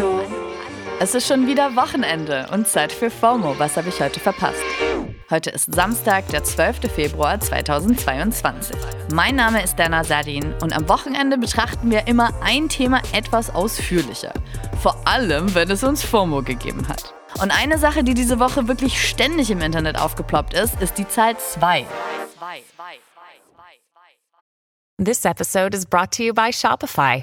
Hallo. 0.00 0.22
Es 0.98 1.14
ist 1.14 1.26
schon 1.28 1.46
wieder 1.46 1.76
Wochenende 1.76 2.46
und 2.52 2.66
Zeit 2.66 2.90
für 2.90 3.10
FOMO. 3.10 3.58
Was 3.58 3.76
habe 3.76 3.90
ich 3.90 4.00
heute 4.00 4.18
verpasst? 4.18 4.62
Heute 5.28 5.50
ist 5.50 5.74
Samstag, 5.74 6.26
der 6.28 6.42
12. 6.42 6.90
Februar 6.90 7.38
2022. 7.38 8.76
Mein 9.12 9.36
Name 9.36 9.62
ist 9.62 9.78
Dana 9.78 10.02
Sadin 10.02 10.54
und 10.62 10.74
am 10.74 10.88
Wochenende 10.88 11.36
betrachten 11.36 11.90
wir 11.90 12.06
immer 12.06 12.30
ein 12.42 12.70
Thema 12.70 13.02
etwas 13.12 13.54
ausführlicher. 13.54 14.32
Vor 14.80 14.96
allem, 15.06 15.54
wenn 15.54 15.70
es 15.70 15.84
uns 15.84 16.02
FOMO 16.02 16.42
gegeben 16.42 16.88
hat. 16.88 17.12
Und 17.42 17.50
eine 17.50 17.76
Sache, 17.76 18.02
die 18.02 18.14
diese 18.14 18.38
Woche 18.38 18.68
wirklich 18.68 19.06
ständig 19.06 19.50
im 19.50 19.60
Internet 19.60 19.98
aufgeploppt 19.98 20.54
ist, 20.54 20.80
ist 20.80 20.96
die 20.96 21.08
Zahl 21.08 21.36
2. 21.36 21.84
This 24.96 25.26
episode 25.26 25.76
is 25.76 25.84
brought 25.84 26.10
to 26.12 26.22
you 26.22 26.32
by 26.32 26.50
Shopify. 26.52 27.22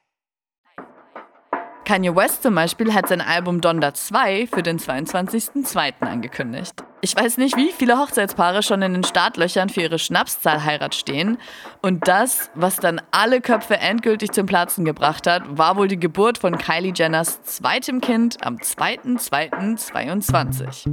Kanye 1.91 2.15
West 2.15 2.43
zum 2.43 2.55
Beispiel 2.55 2.93
hat 2.93 3.09
sein 3.09 3.19
Album 3.19 3.59
Donda 3.59 3.93
2 3.93 4.47
für 4.47 4.63
den 4.63 4.79
22.02. 4.79 5.99
angekündigt. 5.99 6.73
Ich 7.01 7.13
weiß 7.13 7.35
nicht, 7.35 7.57
wie 7.57 7.73
viele 7.77 7.97
Hochzeitspaare 7.97 8.63
schon 8.63 8.81
in 8.81 8.93
den 8.93 9.03
Startlöchern 9.03 9.67
für 9.67 9.81
ihre 9.81 9.99
Schnapszahlheirat 9.99 10.95
stehen. 10.95 11.37
Und 11.81 12.07
das, 12.07 12.49
was 12.55 12.77
dann 12.77 13.01
alle 13.11 13.41
Köpfe 13.41 13.75
endgültig 13.75 14.31
zum 14.31 14.45
Platzen 14.45 14.85
gebracht 14.85 15.27
hat, 15.27 15.57
war 15.57 15.75
wohl 15.75 15.89
die 15.89 15.99
Geburt 15.99 16.37
von 16.37 16.57
Kylie 16.57 16.93
Jenners 16.95 17.43
zweitem 17.43 17.99
Kind 17.99 18.37
am 18.41 18.55
2.02.22. 18.55 20.87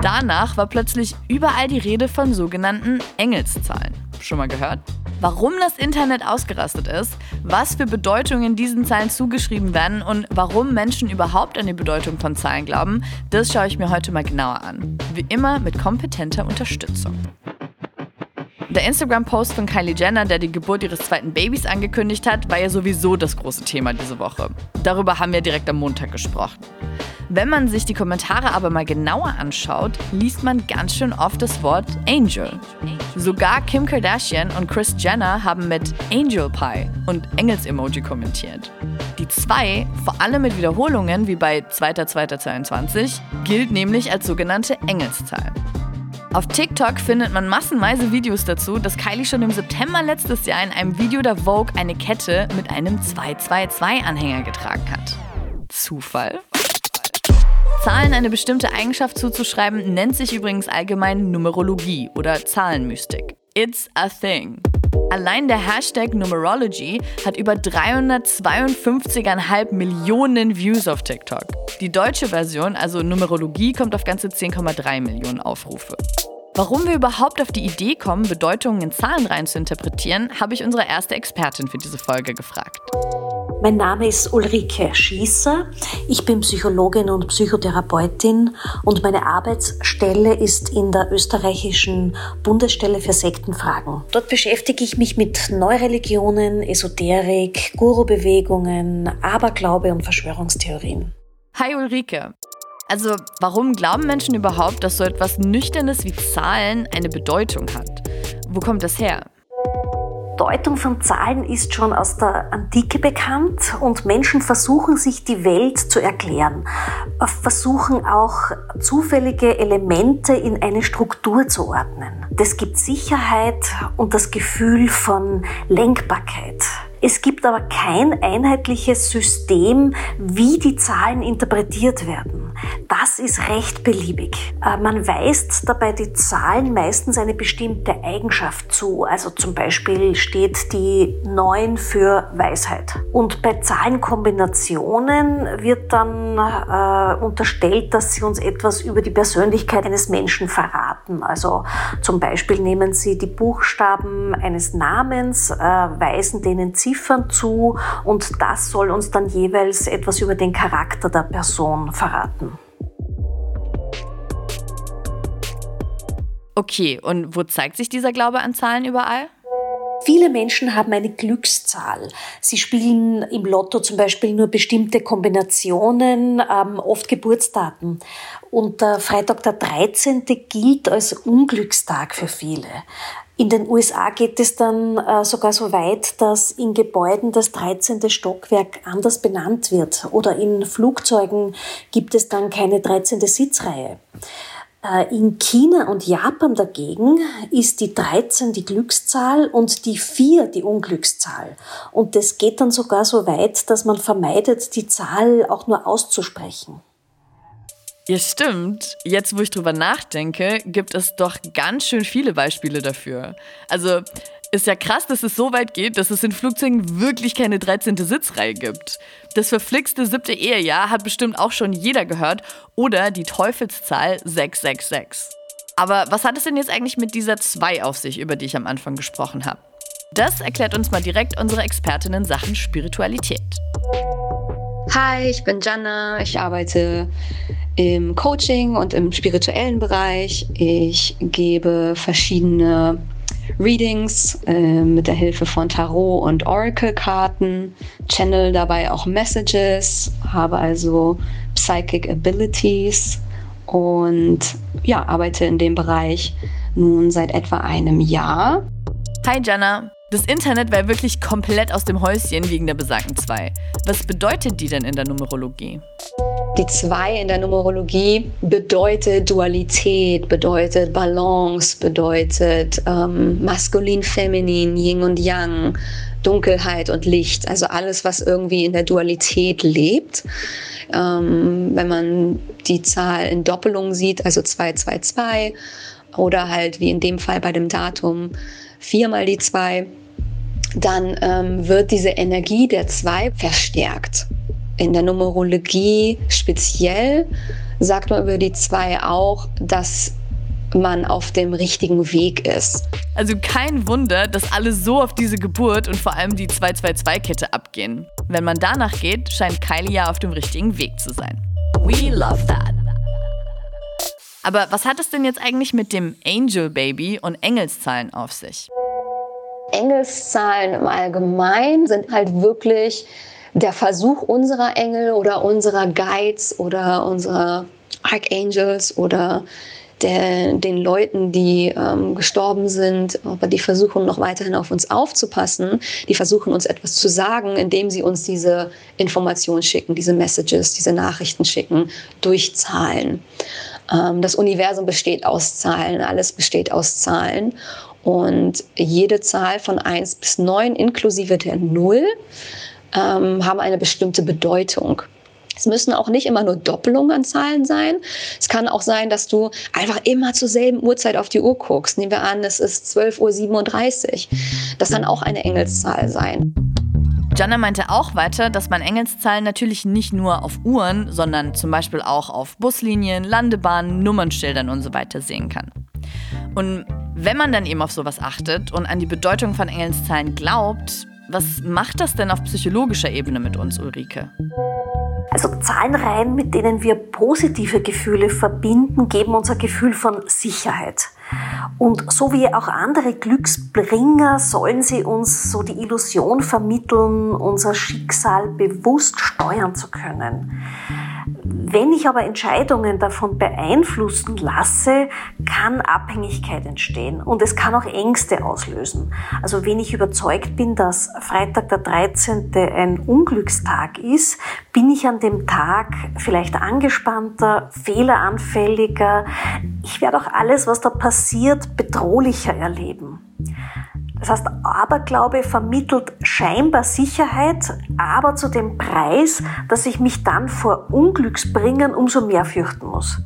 Danach 0.00 0.56
war 0.56 0.66
plötzlich 0.66 1.14
überall 1.28 1.68
die 1.68 1.78
Rede 1.78 2.08
von 2.08 2.34
sogenannten 2.34 2.98
Engelszahlen. 3.18 3.94
Schon 4.20 4.38
mal 4.38 4.48
gehört? 4.48 4.80
Warum 5.20 5.54
das 5.58 5.76
Internet 5.78 6.24
ausgerastet 6.24 6.86
ist, 6.86 7.16
was 7.42 7.74
für 7.74 7.86
Bedeutungen 7.86 8.54
diesen 8.54 8.84
Zahlen 8.84 9.10
zugeschrieben 9.10 9.74
werden 9.74 10.00
und 10.00 10.26
warum 10.30 10.74
Menschen 10.74 11.10
überhaupt 11.10 11.58
an 11.58 11.66
die 11.66 11.72
Bedeutung 11.72 12.20
von 12.20 12.36
Zahlen 12.36 12.66
glauben, 12.66 13.02
das 13.30 13.52
schaue 13.52 13.66
ich 13.66 13.78
mir 13.78 13.90
heute 13.90 14.12
mal 14.12 14.22
genauer 14.22 14.62
an. 14.62 14.96
Wie 15.14 15.26
immer 15.28 15.58
mit 15.58 15.76
kompetenter 15.76 16.46
Unterstützung. 16.46 17.18
Der 18.70 18.86
Instagram-Post 18.86 19.54
von 19.54 19.66
Kylie 19.66 19.94
Jenner, 19.96 20.24
der 20.24 20.38
die 20.38 20.52
Geburt 20.52 20.84
ihres 20.84 21.00
zweiten 21.00 21.32
Babys 21.32 21.66
angekündigt 21.66 22.24
hat, 22.24 22.48
war 22.48 22.60
ja 22.60 22.70
sowieso 22.70 23.16
das 23.16 23.36
große 23.36 23.64
Thema 23.64 23.94
diese 23.94 24.20
Woche. 24.20 24.50
Darüber 24.84 25.18
haben 25.18 25.32
wir 25.32 25.40
direkt 25.40 25.68
am 25.68 25.76
Montag 25.76 26.12
gesprochen. 26.12 26.58
Wenn 27.30 27.50
man 27.50 27.68
sich 27.68 27.84
die 27.84 27.92
Kommentare 27.92 28.54
aber 28.54 28.70
mal 28.70 28.86
genauer 28.86 29.34
anschaut, 29.38 29.92
liest 30.12 30.42
man 30.42 30.66
ganz 30.66 30.94
schön 30.94 31.12
oft 31.12 31.42
das 31.42 31.62
Wort 31.62 31.86
Angel. 32.08 32.50
Sogar 33.16 33.60
Kim 33.60 33.84
Kardashian 33.84 34.50
und 34.52 34.66
Chris 34.66 34.94
Jenner 34.96 35.44
haben 35.44 35.68
mit 35.68 35.94
Angel 36.10 36.48
Pie 36.48 36.88
und 37.06 37.28
Engels-Emoji 37.36 38.00
kommentiert. 38.00 38.72
Die 39.18 39.28
2, 39.28 39.86
vor 40.04 40.18
allem 40.22 40.42
mit 40.42 40.56
Wiederholungen 40.56 41.26
wie 41.26 41.36
bei 41.36 41.58
2.2.22, 41.58 43.20
gilt 43.44 43.72
nämlich 43.72 44.10
als 44.10 44.26
sogenannte 44.26 44.78
Engelszahl. 44.86 45.52
Auf 46.32 46.46
TikTok 46.46 46.98
findet 46.98 47.32
man 47.34 47.46
massenweise 47.46 48.10
Videos 48.10 48.46
dazu, 48.46 48.78
dass 48.78 48.96
Kylie 48.96 49.26
schon 49.26 49.42
im 49.42 49.50
September 49.50 50.02
letztes 50.02 50.46
Jahr 50.46 50.62
in 50.62 50.70
einem 50.70 50.98
Video 50.98 51.20
der 51.20 51.36
Vogue 51.36 51.74
eine 51.76 51.94
Kette 51.94 52.48
mit 52.56 52.70
einem 52.70 52.96
222-Anhänger 52.96 54.42
getragen 54.42 54.90
hat. 54.90 55.16
Zufall? 55.68 56.40
Zahlen 57.88 58.12
eine 58.12 58.28
bestimmte 58.28 58.74
Eigenschaft 58.74 59.16
zuzuschreiben, 59.16 59.94
nennt 59.94 60.14
sich 60.14 60.34
übrigens 60.34 60.68
allgemein 60.68 61.30
Numerologie 61.30 62.10
oder 62.14 62.44
Zahlenmystik. 62.44 63.34
It's 63.54 63.88
a 63.94 64.10
thing. 64.10 64.60
Allein 65.08 65.48
der 65.48 65.56
Hashtag 65.56 66.12
Numerology 66.12 67.00
hat 67.24 67.38
über 67.38 67.54
352,5 67.54 69.72
Millionen 69.72 70.54
Views 70.54 70.86
auf 70.86 71.02
TikTok. 71.02 71.46
Die 71.80 71.90
deutsche 71.90 72.28
Version, 72.28 72.76
also 72.76 73.02
Numerologie, 73.02 73.72
kommt 73.72 73.94
auf 73.94 74.04
ganze 74.04 74.28
10,3 74.28 75.00
Millionen 75.00 75.40
Aufrufe. 75.40 75.96
Warum 76.56 76.86
wir 76.86 76.94
überhaupt 76.94 77.40
auf 77.40 77.52
die 77.52 77.64
Idee 77.64 77.94
kommen, 77.94 78.28
Bedeutungen 78.28 78.82
in 78.82 78.92
Zahlen 78.92 79.24
rein 79.24 79.46
zu 79.46 79.56
interpretieren, 79.56 80.28
habe 80.38 80.52
ich 80.52 80.62
unsere 80.62 80.86
erste 80.86 81.14
Expertin 81.14 81.68
für 81.68 81.78
diese 81.78 81.96
Folge 81.96 82.34
gefragt. 82.34 82.80
Mein 83.60 83.76
Name 83.76 84.06
ist 84.06 84.32
Ulrike 84.32 84.94
Schießer. 84.94 85.66
Ich 86.06 86.24
bin 86.24 86.40
Psychologin 86.40 87.10
und 87.10 87.26
Psychotherapeutin 87.26 88.54
und 88.84 89.02
meine 89.02 89.26
Arbeitsstelle 89.26 90.34
ist 90.34 90.68
in 90.68 90.92
der 90.92 91.10
österreichischen 91.10 92.16
Bundesstelle 92.44 93.00
für 93.00 93.12
Sektenfragen. 93.12 94.04
Dort 94.12 94.28
beschäftige 94.28 94.84
ich 94.84 94.96
mich 94.96 95.16
mit 95.16 95.50
Neureligionen, 95.50 96.62
Esoterik, 96.62 97.72
Guru-Bewegungen, 97.76 99.10
Aberglaube 99.22 99.90
und 99.90 100.04
Verschwörungstheorien. 100.04 101.12
Hi 101.54 101.74
Ulrike. 101.74 102.34
Also, 102.86 103.16
warum 103.40 103.72
glauben 103.72 104.06
Menschen 104.06 104.36
überhaupt, 104.36 104.84
dass 104.84 104.98
so 104.98 105.04
etwas 105.04 105.36
Nüchternes 105.38 106.04
wie 106.04 106.14
Zahlen 106.14 106.88
eine 106.94 107.08
Bedeutung 107.08 107.66
hat? 107.74 108.08
Wo 108.48 108.60
kommt 108.60 108.84
das 108.84 109.00
her? 109.00 109.24
Bedeutung 110.38 110.76
von 110.76 111.00
Zahlen 111.00 111.42
ist 111.42 111.74
schon 111.74 111.92
aus 111.92 112.16
der 112.16 112.52
Antike 112.52 113.00
bekannt 113.00 113.76
und 113.80 114.04
Menschen 114.04 114.40
versuchen 114.40 114.96
sich 114.96 115.24
die 115.24 115.42
Welt 115.42 115.78
zu 115.78 116.00
erklären, 116.00 116.64
versuchen 117.42 118.06
auch 118.06 118.52
zufällige 118.78 119.58
Elemente 119.58 120.34
in 120.34 120.62
eine 120.62 120.84
Struktur 120.84 121.48
zu 121.48 121.66
ordnen. 121.70 122.24
Das 122.30 122.56
gibt 122.56 122.78
Sicherheit 122.78 123.64
und 123.96 124.14
das 124.14 124.30
Gefühl 124.30 124.86
von 124.86 125.44
Lenkbarkeit. 125.68 126.62
Es 127.00 127.20
gibt 127.20 127.44
aber 127.44 127.62
kein 127.62 128.22
einheitliches 128.22 129.10
System, 129.10 129.92
wie 130.18 130.60
die 130.60 130.76
Zahlen 130.76 131.22
interpretiert 131.22 132.06
werden. 132.06 132.47
Das 132.88 133.18
ist 133.18 133.48
recht 133.48 133.84
beliebig. 133.84 134.54
Äh, 134.64 134.78
man 134.78 135.06
weist 135.06 135.68
dabei 135.68 135.92
die 135.92 136.12
Zahlen 136.12 136.72
meistens 136.72 137.18
eine 137.18 137.34
bestimmte 137.34 138.02
Eigenschaft 138.02 138.72
zu. 138.72 139.04
Also 139.04 139.30
zum 139.30 139.54
Beispiel 139.54 140.14
steht 140.14 140.72
die 140.72 141.16
9 141.24 141.76
für 141.76 142.30
Weisheit. 142.34 142.94
Und 143.12 143.42
bei 143.42 143.60
Zahlenkombinationen 143.60 145.62
wird 145.62 145.92
dann 145.92 146.38
äh, 146.38 147.24
unterstellt, 147.24 147.94
dass 147.94 148.14
sie 148.14 148.22
uns 148.22 148.38
etwas 148.38 148.80
über 148.80 149.02
die 149.02 149.10
Persönlichkeit 149.10 149.84
eines 149.84 150.08
Menschen 150.08 150.48
verraten. 150.48 150.87
Also 151.22 151.64
zum 152.02 152.20
Beispiel 152.20 152.60
nehmen 152.60 152.92
sie 152.92 153.18
die 153.18 153.26
Buchstaben 153.26 154.34
eines 154.34 154.74
Namens, 154.74 155.50
äh, 155.50 155.56
weisen 155.56 156.42
denen 156.42 156.74
Ziffern 156.74 157.30
zu 157.30 157.78
und 158.04 158.40
das 158.40 158.70
soll 158.70 158.90
uns 158.90 159.10
dann 159.10 159.28
jeweils 159.28 159.86
etwas 159.86 160.20
über 160.20 160.34
den 160.34 160.52
Charakter 160.52 161.08
der 161.08 161.22
Person 161.22 161.92
verraten. 161.92 162.58
Okay, 166.54 166.98
und 167.00 167.36
wo 167.36 167.44
zeigt 167.44 167.76
sich 167.76 167.88
dieser 167.88 168.12
Glaube 168.12 168.40
an 168.40 168.52
Zahlen 168.52 168.84
überall? 168.84 169.28
Viele 170.02 170.30
Menschen 170.30 170.74
haben 170.74 170.92
eine 170.92 171.10
Glückszahl. 171.10 172.08
Sie 172.40 172.56
spielen 172.56 173.22
im 173.22 173.44
Lotto 173.44 173.80
zum 173.80 173.96
Beispiel 173.96 174.32
nur 174.34 174.46
bestimmte 174.48 175.00
Kombinationen, 175.00 176.40
ähm, 176.40 176.78
oft 176.78 177.08
Geburtsdaten. 177.08 178.00
Und 178.50 178.80
der 178.80 179.00
Freitag 179.00 179.42
der 179.42 179.54
13. 179.54 180.24
gilt 180.48 180.88
als 180.88 181.12
Unglückstag 181.12 182.14
für 182.14 182.28
viele. 182.28 182.68
In 183.40 183.48
den 183.48 183.68
USA 183.68 184.10
geht 184.10 184.40
es 184.40 184.56
dann 184.56 184.98
äh, 184.98 185.24
sogar 185.24 185.52
so 185.52 185.70
weit, 185.70 186.20
dass 186.20 186.50
in 186.50 186.74
Gebäuden 186.74 187.30
das 187.30 187.52
13. 187.52 188.10
Stockwerk 188.10 188.80
anders 188.84 189.22
benannt 189.22 189.70
wird 189.70 190.08
oder 190.10 190.34
in 190.34 190.66
Flugzeugen 190.66 191.54
gibt 191.92 192.16
es 192.16 192.28
dann 192.28 192.50
keine 192.50 192.80
13. 192.80 193.20
Sitzreihe. 193.20 194.00
Äh, 194.84 195.12
in 195.14 195.38
China 195.38 195.88
und 195.88 196.06
Japan 196.06 196.54
dagegen 196.54 197.18
ist 197.50 197.80
die 197.80 197.94
13 197.94 198.52
die 198.52 198.64
Glückszahl 198.64 199.48
und 199.48 199.86
die 199.86 199.98
4 199.98 200.46
die 200.46 200.62
Unglückszahl. 200.62 201.56
Und 201.90 202.14
das 202.14 202.38
geht 202.38 202.60
dann 202.60 202.70
sogar 202.70 203.04
so 203.04 203.26
weit, 203.26 203.68
dass 203.70 203.84
man 203.84 203.98
vermeidet, 203.98 204.76
die 204.76 204.86
Zahl 204.86 205.46
auch 205.48 205.66
nur 205.66 205.86
auszusprechen. 205.86 206.80
Ja, 208.06 208.18
stimmt. 208.18 208.96
Jetzt, 209.04 209.36
wo 209.36 209.42
ich 209.42 209.50
drüber 209.50 209.74
nachdenke, 209.74 210.62
gibt 210.64 210.94
es 210.94 211.14
doch 211.16 211.36
ganz 211.52 211.84
schön 211.84 212.04
viele 212.04 212.32
Beispiele 212.32 212.80
dafür. 212.80 213.36
Also, 213.68 214.00
Ist 214.50 214.66
ja 214.66 214.74
krass, 214.76 215.06
dass 215.06 215.22
es 215.22 215.36
so 215.36 215.52
weit 215.52 215.74
geht, 215.74 215.98
dass 215.98 216.08
es 216.08 216.24
in 216.24 216.32
Flugzeugen 216.32 217.00
wirklich 217.00 217.34
keine 217.34 217.58
13. 217.58 217.98
Sitzreihe 217.98 218.54
gibt. 218.54 218.98
Das 219.34 219.50
verflixte 219.50 220.06
siebte 220.06 220.32
Ehejahr 220.32 220.88
hat 220.88 221.04
bestimmt 221.04 221.38
auch 221.38 221.52
schon 221.52 221.74
jeder 221.74 222.06
gehört 222.06 222.40
oder 222.74 223.10
die 223.10 223.24
Teufelszahl 223.24 224.18
666. 224.24 225.36
Aber 225.76 226.06
was 226.08 226.24
hat 226.24 226.38
es 226.38 226.44
denn 226.44 226.56
jetzt 226.56 226.70
eigentlich 226.70 226.96
mit 226.96 227.14
dieser 227.14 227.36
2 227.36 227.84
auf 227.84 227.98
sich, 227.98 228.18
über 228.18 228.36
die 228.36 228.46
ich 228.46 228.56
am 228.56 228.66
Anfang 228.66 228.96
gesprochen 228.96 229.44
habe? 229.44 229.60
Das 230.12 230.40
erklärt 230.40 230.74
uns 230.74 230.90
mal 230.90 231.02
direkt 231.02 231.38
unsere 231.38 231.60
Expertin 231.60 232.14
in 232.14 232.24
Sachen 232.24 232.56
Spiritualität. 232.56 233.42
Hi, 234.94 235.28
ich 235.28 235.44
bin 235.44 235.60
Jana. 235.60 236.22
Ich 236.22 236.40
arbeite 236.40 237.10
im 237.76 238.14
Coaching 238.14 238.76
und 238.76 238.94
im 238.94 239.12
spirituellen 239.12 239.78
Bereich. 239.78 240.46
Ich 240.54 241.16
gebe 241.20 241.92
verschiedene 241.94 242.98
Readings 243.58 244.38
äh, 244.46 244.82
mit 244.82 245.06
der 245.06 245.14
Hilfe 245.14 245.46
von 245.46 245.68
Tarot 245.68 246.22
und 246.22 246.46
Oracle-Karten, 246.46 247.74
channel 248.08 248.52
dabei 248.52 248.90
auch 248.90 249.06
Messages, 249.06 250.12
habe 250.26 250.58
also 250.58 251.18
Psychic 251.54 252.08
Abilities 252.08 253.20
und 253.66 254.56
ja, 254.82 255.06
arbeite 255.06 255.44
in 255.44 255.58
dem 255.58 255.74
Bereich 255.74 256.34
nun 256.74 257.10
seit 257.10 257.32
etwa 257.34 257.58
einem 257.58 258.00
Jahr. 258.00 258.62
Hi 259.26 259.40
Jana, 259.44 259.90
das 260.10 260.24
Internet 260.24 260.72
war 260.72 260.88
wirklich 260.88 261.20
komplett 261.20 261.72
aus 261.72 261.84
dem 261.84 262.00
Häuschen 262.00 262.48
wegen 262.48 262.66
der 262.66 262.74
besagten 262.74 263.14
2. 263.14 263.52
Was 263.86 264.04
bedeutet 264.04 264.58
die 264.60 264.68
denn 264.68 264.84
in 264.84 264.94
der 264.94 265.06
Numerologie? 265.06 265.80
Die 266.58 266.66
2 266.66 267.20
in 267.20 267.28
der 267.28 267.38
Numerologie 267.38 268.32
bedeutet 268.40 269.30
Dualität, 269.30 270.28
bedeutet 270.28 270.92
Balance, 270.92 271.76
bedeutet 271.78 272.82
ähm, 272.84 273.44
maskulin, 273.44 274.02
feminin, 274.02 274.76
Yin 274.76 275.04
und 275.04 275.20
Yang, 275.20 275.78
Dunkelheit 276.24 276.90
und 276.90 277.04
Licht. 277.04 277.46
Also 277.46 277.66
alles, 277.66 278.04
was 278.04 278.20
irgendwie 278.20 278.64
in 278.64 278.72
der 278.72 278.82
Dualität 278.82 279.62
lebt. 279.62 280.24
Ähm, 280.92 281.70
wenn 281.74 281.86
man 281.86 282.40
die 282.66 282.82
Zahl 282.82 283.26
in 283.28 283.44
Doppelung 283.44 283.94
sieht, 283.94 284.24
also 284.26 284.42
222 284.42 285.54
oder 286.16 286.48
halt 286.48 286.80
wie 286.80 286.90
in 286.90 286.98
dem 286.98 287.20
Fall 287.20 287.40
bei 287.40 287.52
dem 287.52 287.68
Datum 287.68 288.32
viermal 288.80 289.26
die 289.26 289.38
2, 289.38 289.86
dann 290.74 291.16
ähm, 291.22 291.68
wird 291.68 291.92
diese 291.92 292.10
Energie 292.10 292.66
der 292.66 292.88
2 292.88 293.30
verstärkt. 293.36 294.26
In 294.78 294.92
der 294.92 295.02
Numerologie 295.02 296.18
speziell 296.28 297.26
sagt 297.80 298.10
man 298.10 298.22
über 298.22 298.38
die 298.38 298.52
2 298.52 299.02
auch, 299.02 299.48
dass 299.60 300.14
man 300.74 301.04
auf 301.04 301.32
dem 301.32 301.52
richtigen 301.52 302.12
Weg 302.12 302.46
ist. 302.46 302.86
Also 303.16 303.34
kein 303.40 303.88
Wunder, 303.88 304.28
dass 304.28 304.52
alle 304.52 304.72
so 304.72 305.02
auf 305.02 305.14
diese 305.14 305.36
Geburt 305.36 305.88
und 305.88 305.96
vor 305.96 306.14
allem 306.14 306.36
die 306.36 306.46
222-Kette 306.46 307.52
abgehen. 307.52 308.06
Wenn 308.28 308.44
man 308.44 308.56
danach 308.56 309.00
geht, 309.00 309.32
scheint 309.32 309.60
Kylie 309.60 309.92
ja 309.92 310.10
auf 310.10 310.20
dem 310.20 310.30
richtigen 310.30 310.78
Weg 310.78 311.00
zu 311.00 311.12
sein. 311.12 311.42
We 311.80 312.10
love 312.10 312.46
that. 312.46 312.74
Aber 314.44 314.68
was 314.70 314.84
hat 314.84 315.00
es 315.00 315.10
denn 315.10 315.24
jetzt 315.24 315.40
eigentlich 315.42 315.74
mit 315.74 315.92
dem 315.92 316.14
Angel 316.24 316.70
Baby 316.70 317.18
und 317.20 317.36
Engelszahlen 317.42 318.12
auf 318.14 318.32
sich? 318.32 318.68
Engelszahlen 319.72 320.74
im 320.74 320.86
Allgemeinen 320.86 321.86
sind 321.86 322.10
halt 322.12 322.32
wirklich 322.40 323.06
der 323.54 323.72
Versuch 323.72 324.22
unserer 324.22 324.76
Engel 324.76 325.12
oder 325.12 325.44
unserer 325.44 325.86
Guides 325.86 326.58
oder 326.58 327.04
unserer 327.06 327.64
Archangels 328.02 328.96
oder 328.96 329.44
der, 330.02 330.54
den 330.54 330.78
Leuten, 330.78 331.32
die 331.32 331.72
ähm, 331.76 332.14
gestorben 332.14 332.68
sind, 332.68 333.18
aber 333.24 333.46
die 333.46 333.58
versuchen 333.58 334.06
noch 334.06 334.18
weiterhin 334.18 334.54
auf 334.54 334.70
uns 334.70 334.90
aufzupassen, 334.90 335.80
die 336.08 336.14
versuchen 336.14 336.52
uns 336.52 336.66
etwas 336.66 336.94
zu 336.94 337.08
sagen, 337.08 337.56
indem 337.56 337.90
sie 337.90 338.02
uns 338.02 338.22
diese 338.22 338.70
Informationen 338.96 339.62
schicken, 339.62 339.94
diese 339.94 340.12
Messages, 340.12 340.74
diese 340.74 340.92
Nachrichten 340.92 341.44
schicken, 341.44 341.90
durch 342.20 342.54
Zahlen. 342.54 343.22
Ähm, 343.92 344.22
das 344.22 344.34
Universum 344.34 344.86
besteht 344.86 345.26
aus 345.26 345.56
Zahlen, 345.56 346.00
alles 346.00 346.32
besteht 346.32 346.72
aus 346.72 346.98
Zahlen. 346.98 347.54
Und 348.04 348.64
jede 348.76 349.20
Zahl 349.20 349.58
von 349.58 349.78
1 349.78 350.14
bis 350.14 350.38
9 350.38 350.76
inklusive 350.76 351.36
der 351.36 351.56
0 351.56 352.04
ähm, 352.94 353.44
haben 353.44 353.60
eine 353.60 353.78
bestimmte 353.78 354.22
Bedeutung. 354.22 355.02
Es 355.58 355.66
müssen 355.66 355.92
auch 355.92 356.08
nicht 356.08 356.26
immer 356.26 356.44
nur 356.44 356.54
Doppelungen 356.54 357.10
an 357.10 357.24
Zahlen 357.24 357.64
sein. 357.64 357.96
Es 358.38 358.48
kann 358.48 358.68
auch 358.68 358.80
sein, 358.80 359.10
dass 359.10 359.26
du 359.26 359.50
einfach 359.72 359.98
immer 360.04 360.32
zur 360.32 360.46
selben 360.46 360.80
Uhrzeit 360.80 361.16
auf 361.16 361.28
die 361.28 361.40
Uhr 361.40 361.58
guckst. 361.58 361.98
Nehmen 361.98 362.12
wir 362.12 362.22
an, 362.22 362.44
es 362.44 362.60
ist 362.60 362.96
12.37 362.96 364.28
Uhr. 364.30 364.38
Das 364.78 364.90
kann 364.90 365.04
auch 365.04 365.22
eine 365.22 365.44
Engelszahl 365.44 366.08
sein. 366.08 366.54
Jana 367.36 367.58
meinte 367.58 367.88
auch 367.88 368.14
weiter, 368.14 368.50
dass 368.50 368.70
man 368.70 368.82
Engelszahlen 368.82 369.44
natürlich 369.44 369.84
nicht 369.84 370.12
nur 370.12 370.44
auf 370.44 370.58
Uhren, 370.64 371.10
sondern 371.12 371.54
zum 371.54 371.70
Beispiel 371.70 372.02
auch 372.02 372.30
auf 372.30 372.56
Buslinien, 372.58 373.24
Landebahnen, 373.24 374.02
Nummernschildern 374.02 374.68
und 374.68 374.82
so 374.82 374.94
weiter 374.94 375.20
sehen 375.20 375.48
kann. 375.48 375.70
Und 376.54 376.84
wenn 377.14 377.36
man 377.36 377.52
dann 377.52 377.66
eben 377.66 377.82
auf 377.82 377.92
sowas 377.92 378.20
achtet 378.20 378.72
und 378.72 378.86
an 378.86 379.00
die 379.00 379.06
Bedeutung 379.06 379.54
von 379.54 379.68
Engelszahlen 379.68 380.34
glaubt, 380.34 381.06
was 381.28 381.62
macht 381.62 382.00
das 382.00 382.14
denn 382.14 382.30
auf 382.30 382.42
psychologischer 382.44 383.10
Ebene 383.10 383.40
mit 383.40 383.56
uns, 383.56 383.78
Ulrike? 383.78 384.30
Also 385.30 385.54
Zahlenreihen, 385.60 386.34
mit 386.34 386.54
denen 386.54 386.82
wir 386.82 386.94
positive 386.94 387.82
Gefühle 387.82 388.30
verbinden, 388.30 389.08
geben 389.08 389.34
uns 389.34 389.50
ein 389.50 389.58
Gefühl 389.58 389.92
von 389.92 390.22
Sicherheit. 390.26 391.10
Und 391.76 392.10
so 392.10 392.32
wie 392.32 392.52
auch 392.52 392.68
andere 392.68 393.12
Glücksbringer 393.12 394.38
sollen 394.38 394.82
sie 394.82 395.04
uns 395.04 395.52
so 395.52 395.62
die 395.62 395.78
Illusion 395.80 396.40
vermitteln, 396.40 397.32
unser 397.32 397.74
Schicksal 397.74 398.48
bewusst 398.48 399.20
steuern 399.20 399.74
zu 399.74 399.88
können. 399.88 400.62
Wenn 401.44 401.92
ich 401.92 402.08
aber 402.08 402.24
Entscheidungen 402.24 402.98
davon 402.98 403.38
beeinflussen 403.38 404.36
lasse, 404.36 405.08
kann 405.44 405.80
Abhängigkeit 405.80 406.66
entstehen 406.66 407.20
und 407.20 407.42
es 407.42 407.56
kann 407.56 407.74
auch 407.74 407.84
Ängste 407.84 408.44
auslösen. 408.44 409.12
Also 409.42 409.64
wenn 409.64 409.78
ich 409.78 409.94
überzeugt 409.94 410.56
bin, 410.56 410.74
dass 410.74 411.10
Freitag 411.20 411.68
der 411.68 411.78
13. 411.78 412.50
ein 412.54 413.00
Unglückstag 413.00 413.98
ist, 413.98 414.38
bin 414.72 414.90
ich 414.90 415.06
an 415.06 415.20
dem 415.20 415.46
Tag 415.46 415.94
vielleicht 416.18 416.56
angespannter, 416.56 417.70
fehleranfälliger. 417.72 419.24
Ich 419.82 420.00
werde 420.00 420.18
auch 420.18 420.32
alles, 420.32 420.66
was 420.66 420.80
da 420.80 420.90
passiert, 420.90 421.76
bedrohlicher 421.76 422.54
erleben. 422.54 423.20
Das 424.20 424.30
heißt, 424.30 424.46
Aberglaube 424.64 425.42
vermittelt 425.42 426.12
scheinbar 426.22 426.84
Sicherheit, 426.84 427.72
aber 427.96 428.34
zu 428.34 428.48
dem 428.48 428.78
Preis, 428.78 429.42
dass 429.68 429.86
ich 429.86 430.00
mich 430.00 430.24
dann 430.24 430.48
vor 430.48 430.92
Unglücksbringern 430.92 431.94
umso 431.94 432.26
mehr 432.26 432.44
fürchten 432.44 432.86
muss. 432.86 433.22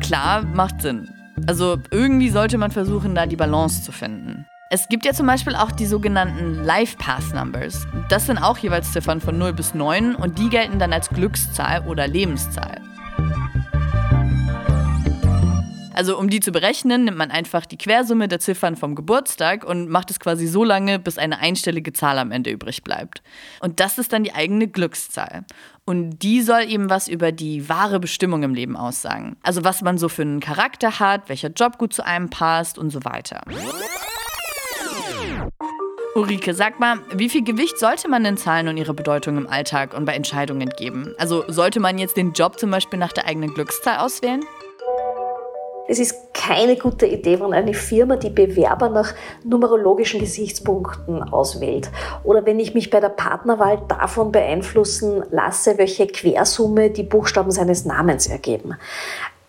Klar, 0.00 0.42
macht 0.42 0.82
Sinn. 0.82 1.08
Also 1.46 1.76
irgendwie 1.90 2.30
sollte 2.30 2.58
man 2.58 2.70
versuchen, 2.70 3.14
da 3.14 3.26
die 3.26 3.36
Balance 3.36 3.82
zu 3.82 3.92
finden. 3.92 4.46
Es 4.68 4.88
gibt 4.88 5.04
ja 5.04 5.12
zum 5.12 5.26
Beispiel 5.26 5.54
auch 5.54 5.70
die 5.70 5.86
sogenannten 5.86 6.64
Life 6.64 6.96
Path 6.96 7.32
Numbers. 7.32 7.86
Das 8.08 8.26
sind 8.26 8.38
auch 8.38 8.58
jeweils 8.58 8.92
Ziffern 8.92 9.20
von 9.20 9.38
0 9.38 9.52
bis 9.52 9.74
9 9.74 10.16
und 10.16 10.38
die 10.38 10.48
gelten 10.48 10.80
dann 10.80 10.92
als 10.92 11.08
Glückszahl 11.08 11.86
oder 11.86 12.08
Lebenszahl. 12.08 12.80
Also 15.96 16.18
um 16.18 16.28
die 16.28 16.40
zu 16.40 16.52
berechnen, 16.52 17.04
nimmt 17.04 17.16
man 17.16 17.30
einfach 17.30 17.64
die 17.64 17.78
Quersumme 17.78 18.28
der 18.28 18.38
Ziffern 18.38 18.76
vom 18.76 18.94
Geburtstag 18.94 19.64
und 19.64 19.88
macht 19.88 20.10
es 20.10 20.20
quasi 20.20 20.46
so 20.46 20.62
lange, 20.62 20.98
bis 20.98 21.16
eine 21.16 21.38
einstellige 21.38 21.94
Zahl 21.94 22.18
am 22.18 22.32
Ende 22.32 22.50
übrig 22.50 22.84
bleibt. 22.84 23.22
Und 23.60 23.80
das 23.80 23.96
ist 23.96 24.12
dann 24.12 24.22
die 24.22 24.34
eigene 24.34 24.68
Glückszahl. 24.68 25.46
Und 25.86 26.18
die 26.18 26.42
soll 26.42 26.64
eben 26.68 26.90
was 26.90 27.08
über 27.08 27.32
die 27.32 27.70
wahre 27.70 27.98
Bestimmung 27.98 28.42
im 28.42 28.52
Leben 28.52 28.76
aussagen. 28.76 29.36
Also 29.42 29.64
was 29.64 29.80
man 29.80 29.96
so 29.96 30.10
für 30.10 30.20
einen 30.20 30.40
Charakter 30.40 31.00
hat, 31.00 31.30
welcher 31.30 31.48
Job 31.48 31.78
gut 31.78 31.94
zu 31.94 32.04
einem 32.04 32.28
passt 32.28 32.76
und 32.76 32.90
so 32.90 33.02
weiter. 33.04 33.40
Ulrike, 36.14 36.52
sag 36.52 36.78
mal, 36.78 36.98
wie 37.14 37.30
viel 37.30 37.42
Gewicht 37.42 37.78
sollte 37.78 38.08
man 38.08 38.22
den 38.22 38.36
Zahlen 38.36 38.68
und 38.68 38.76
ihre 38.76 38.92
Bedeutung 38.92 39.38
im 39.38 39.46
Alltag 39.46 39.94
und 39.94 40.04
bei 40.04 40.12
Entscheidungen 40.12 40.68
geben? 40.70 41.14
Also 41.16 41.44
sollte 41.48 41.80
man 41.80 41.96
jetzt 41.96 42.18
den 42.18 42.32
Job 42.32 42.58
zum 42.58 42.70
Beispiel 42.70 42.98
nach 42.98 43.12
der 43.12 43.26
eigenen 43.26 43.54
Glückszahl 43.54 43.98
auswählen? 43.98 44.42
Es 45.88 46.00
ist 46.00 46.34
keine 46.34 46.76
gute 46.76 47.06
Idee, 47.06 47.40
wenn 47.40 47.52
eine 47.52 47.74
Firma 47.74 48.16
die 48.16 48.30
Bewerber 48.30 48.88
nach 48.88 49.14
numerologischen 49.44 50.18
Gesichtspunkten 50.18 51.22
auswählt. 51.22 51.90
Oder 52.24 52.44
wenn 52.44 52.58
ich 52.58 52.74
mich 52.74 52.90
bei 52.90 52.98
der 52.98 53.10
Partnerwahl 53.10 53.82
davon 53.88 54.32
beeinflussen 54.32 55.22
lasse, 55.30 55.78
welche 55.78 56.08
Quersumme 56.08 56.90
die 56.90 57.04
Buchstaben 57.04 57.52
seines 57.52 57.84
Namens 57.84 58.26
ergeben. 58.26 58.74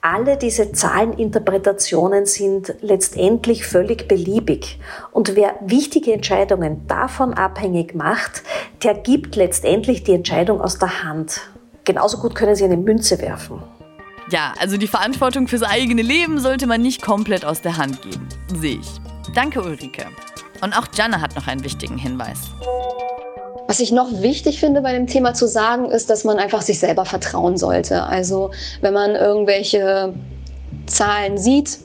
Alle 0.02 0.38
diese 0.38 0.72
Zahleninterpretationen 0.72 2.28
sind 2.28 2.76
letztendlich 2.82 3.66
völlig 3.66 4.08
beliebig. 4.08 4.80
Und 5.12 5.36
wer 5.36 5.56
wichtige 5.62 6.14
Entscheidungen 6.14 6.88
davon 6.88 7.34
abhängig 7.34 7.96
macht, 7.96 8.44
der 8.84 8.94
gibt 8.94 9.36
letztendlich 9.36 10.04
die 10.04 10.14
Entscheidung 10.14 10.62
aus 10.62 10.78
der 10.78 11.04
Hand. 11.04 11.42
Genauso 11.84 12.20
gut 12.20 12.36
können 12.36 12.56
Sie 12.56 12.64
eine 12.64 12.78
Münze 12.78 13.20
werfen. 13.22 13.64
Ja, 14.30 14.54
also 14.60 14.76
die 14.76 14.88
Verantwortung 14.88 15.48
fürs 15.48 15.64
eigene 15.64 16.02
Leben 16.02 16.40
sollte 16.40 16.68
man 16.68 16.82
nicht 16.82 17.02
komplett 17.02 17.46
aus 17.46 17.62
der 17.62 17.78
Hand 17.78 18.02
geben. 18.02 18.28
Sehe 18.60 18.80
ich. 18.80 19.34
Danke, 19.34 19.62
Ulrike. 19.62 20.06
Und 20.62 20.74
auch 20.74 20.88
Janne 20.94 21.22
hat 21.22 21.36
noch 21.36 21.48
einen 21.48 21.64
wichtigen 21.64 21.98
Hinweis. 21.98 22.40
Was 23.68 23.80
ich 23.80 23.92
noch 23.92 24.22
wichtig 24.22 24.60
finde 24.60 24.82
bei 24.82 24.94
dem 24.94 25.08
Thema 25.08 25.34
zu 25.34 25.48
sagen, 25.48 25.92
ist, 25.92 26.10
dass 26.10 26.24
man 26.24 26.40
einfach 26.40 26.62
sich 26.62 26.80
selber 26.80 27.06
vertrauen 27.06 27.58
sollte. 27.58 28.04
Also 28.04 28.52
wenn 28.82 28.94
man 28.94 29.12
irgendwelche 29.12 30.14
Zahlen 30.88 31.38
sieht, 31.38 31.80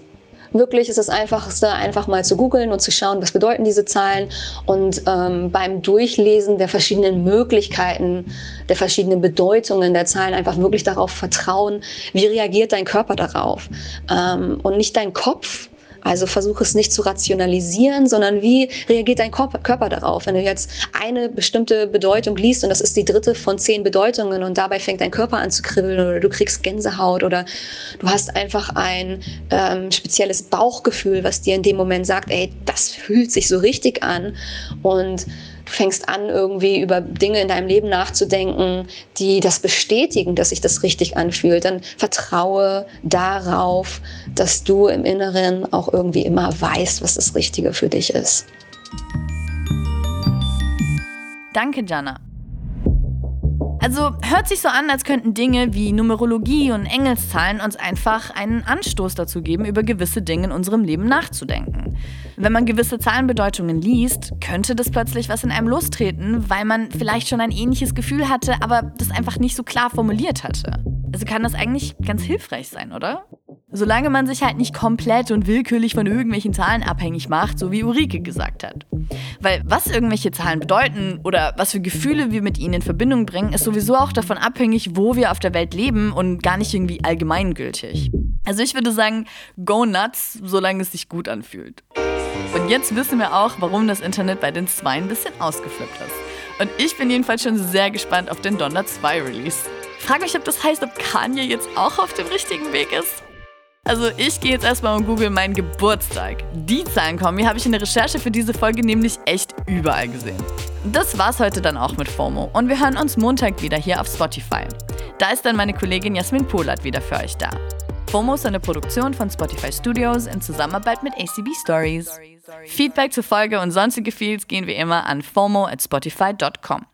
wirklich 0.53 0.89
ist 0.89 0.99
das 0.99 1.09
Einfachste, 1.09 1.71
einfach 1.71 2.07
mal 2.07 2.25
zu 2.25 2.37
googeln 2.37 2.73
und 2.73 2.81
zu 2.81 2.91
schauen, 2.91 3.21
was 3.23 3.33
bedeuten 3.33 3.65
diese 3.65 3.85
Zahlen. 3.85 4.29
Und 4.67 5.03
ähm, 5.07 5.51
beim 5.51 5.83
Durchlesen 5.83 6.59
der 6.59 6.69
verschiedenen 6.69 7.25
Möglichkeiten, 7.25 8.27
der 8.69 8.77
verschiedenen 8.77 9.21
Bedeutungen 9.21 9.95
der 9.95 10.07
Zahlen 10.07 10.35
einfach 10.35 10.57
wirklich 10.59 10.85
darauf 10.85 11.11
vertrauen, 11.11 11.83
wie 12.13 12.27
reagiert 12.27 12.73
dein 12.73 12.85
Körper 12.85 13.17
darauf. 13.17 13.69
Ähm, 14.11 14.61
und 14.63 14.77
nicht 14.77 14.97
dein 14.97 15.13
Kopf, 15.13 15.69
also 16.05 16.27
versuche 16.27 16.65
es 16.65 16.75
nicht 16.75 16.93
zu 16.93 17.03
rationalisieren, 17.03 18.09
sondern 18.09 18.43
wie 18.43 18.69
reagiert 18.89 19.19
dein 19.19 19.31
Körper 19.31 19.89
darauf? 19.89 20.27
Wenn 20.27 20.35
du 20.35 20.41
jetzt 20.41 20.71
eine 20.93 21.29
bestimmte 21.29 21.87
Bedeutung 21.87 22.37
liest 22.37 22.65
und 22.65 22.71
das 22.71 22.81
ist 22.81 22.97
die 22.97 23.05
dritte 23.05 23.35
von 23.35 23.59
zehn 23.59 23.83
Bedeutungen 23.83 24.43
und 24.43 24.59
dabei 24.59 24.81
fängt 24.81 25.01
dein 25.01 25.11
Körper 25.11 25.39
an 25.39 25.51
zu 25.51 25.63
kribbeln 25.63 26.01
oder 26.01 26.21
du 26.21 26.29
kriegst 26.29 26.63
Gänsehaut 26.63 27.23
oder 27.23 27.45
du 27.99 28.09
hast 28.09 28.35
einfach 28.37 28.71
ein 28.75 29.21
ähm, 29.51 29.91
spezielles 29.91 30.43
Bauchgefühl, 30.43 31.25
was 31.25 31.41
dir 31.41 31.55
in 31.55 31.63
dem 31.63 31.77
Moment 31.77 32.07
sagt, 32.07 32.31
ey, 32.31 32.53
das 32.65 32.89
fühlt 32.89 33.31
sich 33.31 33.49
so 33.49 33.59
richtig 33.59 34.03
an 34.03 34.37
und 34.83 35.27
fängst 35.73 36.09
an, 36.09 36.29
irgendwie 36.29 36.81
über 36.81 37.00
Dinge 37.00 37.41
in 37.41 37.49
deinem 37.49 37.67
Leben 37.67 37.88
nachzudenken, 37.88 38.87
die 39.19 39.41
das 39.41 39.61
bestätigen, 39.61 40.35
dass 40.35 40.50
sich 40.50 40.61
das 40.61 40.83
richtig 40.83 41.17
anfühlt, 41.17 41.64
dann 41.64 41.81
vertraue 41.97 42.87
darauf, 43.02 44.00
dass 44.35 44.64
du 44.64 44.88
im 44.88 45.05
Inneren 45.05 45.73
auch 45.73 45.93
irgendwie 45.93 46.25
immer 46.25 46.52
weißt, 46.61 47.02
was 47.02 47.14
das 47.14 47.35
Richtige 47.35 47.73
für 47.73 47.88
dich 47.88 48.11
ist. 48.11 48.47
Danke, 51.52 51.85
Jana. 51.87 52.19
Also 53.83 54.12
hört 54.23 54.47
sich 54.47 54.61
so 54.61 54.69
an, 54.69 54.91
als 54.91 55.02
könnten 55.02 55.35
Dinge 55.35 55.75
wie 55.75 55.93
Numerologie 55.93 56.71
und 56.71 56.87
Engelszahlen 56.87 57.61
uns 57.61 57.75
einfach 57.75 58.31
einen 58.31 58.62
Anstoß 58.62 59.17
dazu 59.17 59.43
geben, 59.43 59.64
über 59.64 59.83
gewisse 59.83 60.23
Dinge 60.23 60.45
in 60.45 60.52
unserem 60.52 60.85
Leben 60.85 61.05
nachzudenken. 61.07 61.97
Wenn 62.37 62.53
man 62.53 62.67
gewisse 62.67 62.99
Zahlenbedeutungen 62.99 63.81
liest, 63.81 64.33
könnte 64.41 64.75
das 64.75 64.91
plötzlich 64.91 65.29
was 65.29 65.45
in 65.45 65.51
einem 65.51 65.69
lostreten, 65.69 66.49
weil 66.49 66.65
man 66.65 66.91
vielleicht 66.91 67.29
schon 67.29 67.41
ein 67.41 67.51
ähnliches 67.51 67.95
Gefühl 67.95 68.29
hatte, 68.29 68.57
aber 68.61 68.93
das 68.99 69.11
einfach 69.11 69.39
nicht 69.39 69.57
so 69.57 69.62
klar 69.62 69.91
formuliert 69.91 70.45
hatte. 70.45 70.83
Also 71.12 71.27
kann 71.27 71.43
das 71.43 71.55
eigentlich 71.55 71.95
ganz 71.99 72.23
hilfreich 72.23 72.69
sein, 72.69 72.93
oder? 72.93 73.25
Solange 73.71 74.11
man 74.11 74.27
sich 74.27 74.43
halt 74.43 74.57
nicht 74.57 74.75
komplett 74.75 75.31
und 75.31 75.47
willkürlich 75.47 75.95
von 75.95 76.07
irgendwelchen 76.07 76.53
Zahlen 76.53 76.83
abhängig 76.83 77.29
macht, 77.29 77.59
so 77.59 77.71
wie 77.71 77.83
Ulrike 77.85 78.21
gesagt 78.21 78.65
hat. 78.65 78.87
Weil 79.41 79.62
was 79.65 79.87
irgendwelche 79.87 80.31
Zahlen 80.31 80.61
bedeuten 80.61 81.21
oder 81.25 81.55
was 81.57 81.73
für 81.73 81.81
Gefühle 81.81 82.31
wir 82.31 82.43
mit 82.43 82.59
ihnen 82.59 82.75
in 82.75 82.83
Verbindung 82.83 83.25
bringen, 83.25 83.53
ist 83.53 83.65
sowieso 83.65 83.97
auch 83.97 84.12
davon 84.12 84.37
abhängig, 84.37 84.91
wo 84.97 85.17
wir 85.17 85.33
auf 85.33 85.39
der 85.39 85.55
Welt 85.55 85.75
leben 85.75 86.12
und 86.12 86.43
gar 86.43 86.57
nicht 86.57 86.73
irgendwie 86.75 87.03
allgemeingültig. 87.03 88.11
Also 88.45 88.62
ich 88.62 88.75
würde 88.75 88.93
sagen, 88.93 89.27
go 89.65 89.87
nuts, 89.87 90.39
solange 90.43 90.83
es 90.83 90.93
sich 90.93 91.09
gut 91.09 91.29
anfühlt. 91.29 91.83
Und 92.55 92.69
jetzt 92.69 92.95
wissen 92.95 93.19
wir 93.19 93.35
auch, 93.35 93.55
warum 93.61 93.89
das 93.89 94.01
Internet 94.01 94.41
bei 94.41 94.51
den 94.51 94.69
zwei 94.69 94.93
ein 94.93 95.09
bisschen 95.09 95.33
ausgeflippt 95.41 95.97
ist. 96.01 96.61
Und 96.61 96.71
ich 96.79 96.97
bin 96.99 97.11
jedenfalls 97.11 97.43
schon 97.43 97.57
sehr 97.57 97.91
gespannt 97.91 98.31
auf 98.31 98.41
den 98.41 98.59
Donner 98.59 98.85
2 98.85 99.23
Release. 99.23 99.59
Frag 99.99 100.21
mich, 100.21 100.37
ob 100.37 100.45
das 100.45 100.63
heißt, 100.63 100.83
ob 100.83 100.95
Kanye 100.99 101.43
jetzt 101.43 101.69
auch 101.77 101.99
auf 101.99 102.13
dem 102.13 102.27
richtigen 102.27 102.73
Weg 102.73 102.93
ist. 102.93 103.23
Also 103.85 104.11
ich 104.17 104.39
gehe 104.41 104.53
jetzt 104.53 104.65
erstmal 104.65 104.97
und 104.97 105.07
google 105.07 105.31
meinen 105.31 105.55
Geburtstag. 105.55 106.45
Die 106.53 106.85
Zahlenkombi 106.85 107.43
habe 107.43 107.59
ich 107.59 107.67
in 107.67 107.73
der 107.73 107.81
Recherche 107.81 108.19
für 108.19 108.31
diese 108.31 108.55
Folge 108.55 108.85
nämlich 108.87 109.19
echt 109.25 109.55
überall 109.67 110.07
gesehen. 110.07 110.43
Das 110.85 111.19
war's 111.19 111.41
heute 111.41 111.61
dann 111.61 111.77
auch 111.77 111.97
mit 111.97 112.09
FOMO 112.09 112.51
und 112.53 112.69
wir 112.69 112.79
hören 112.79 112.97
uns 112.97 113.17
Montag 113.17 113.61
wieder 113.61 113.79
hier 113.79 114.01
auf 114.01 114.07
Spotify. 114.07 114.67
Da 115.19 115.31
ist 115.31 115.45
dann 115.45 115.57
meine 115.57 115.75
Kollegin 115.75 116.15
Jasmin 116.15 116.47
Polat 116.47 116.85
wieder 116.85 117.01
für 117.01 117.17
euch 117.17 117.37
da. 117.37 117.51
FOMO 118.11 118.35
ist 118.35 118.47
eine 118.47 118.61
Produktion 118.61 119.15
von 119.15 119.31
Spotify 119.31 119.73
Studios 119.73 120.27
in 120.27 120.41
Zusammenarbeit 120.41 121.03
mit 121.03 121.15
ACB 121.15 121.49
Stories. 121.61 122.32
Feedback 122.67 123.13
zur 123.13 123.25
Folge 123.25 123.61
und 123.61 123.71
sonstige 123.71 124.13
Feeds 124.13 124.49
gehen 124.49 124.67
wie 124.67 124.75
immer 124.75 125.07
an 125.07 125.23
FOMO 125.23 125.67
at 125.67 125.83
Spotify.com. 125.83 126.87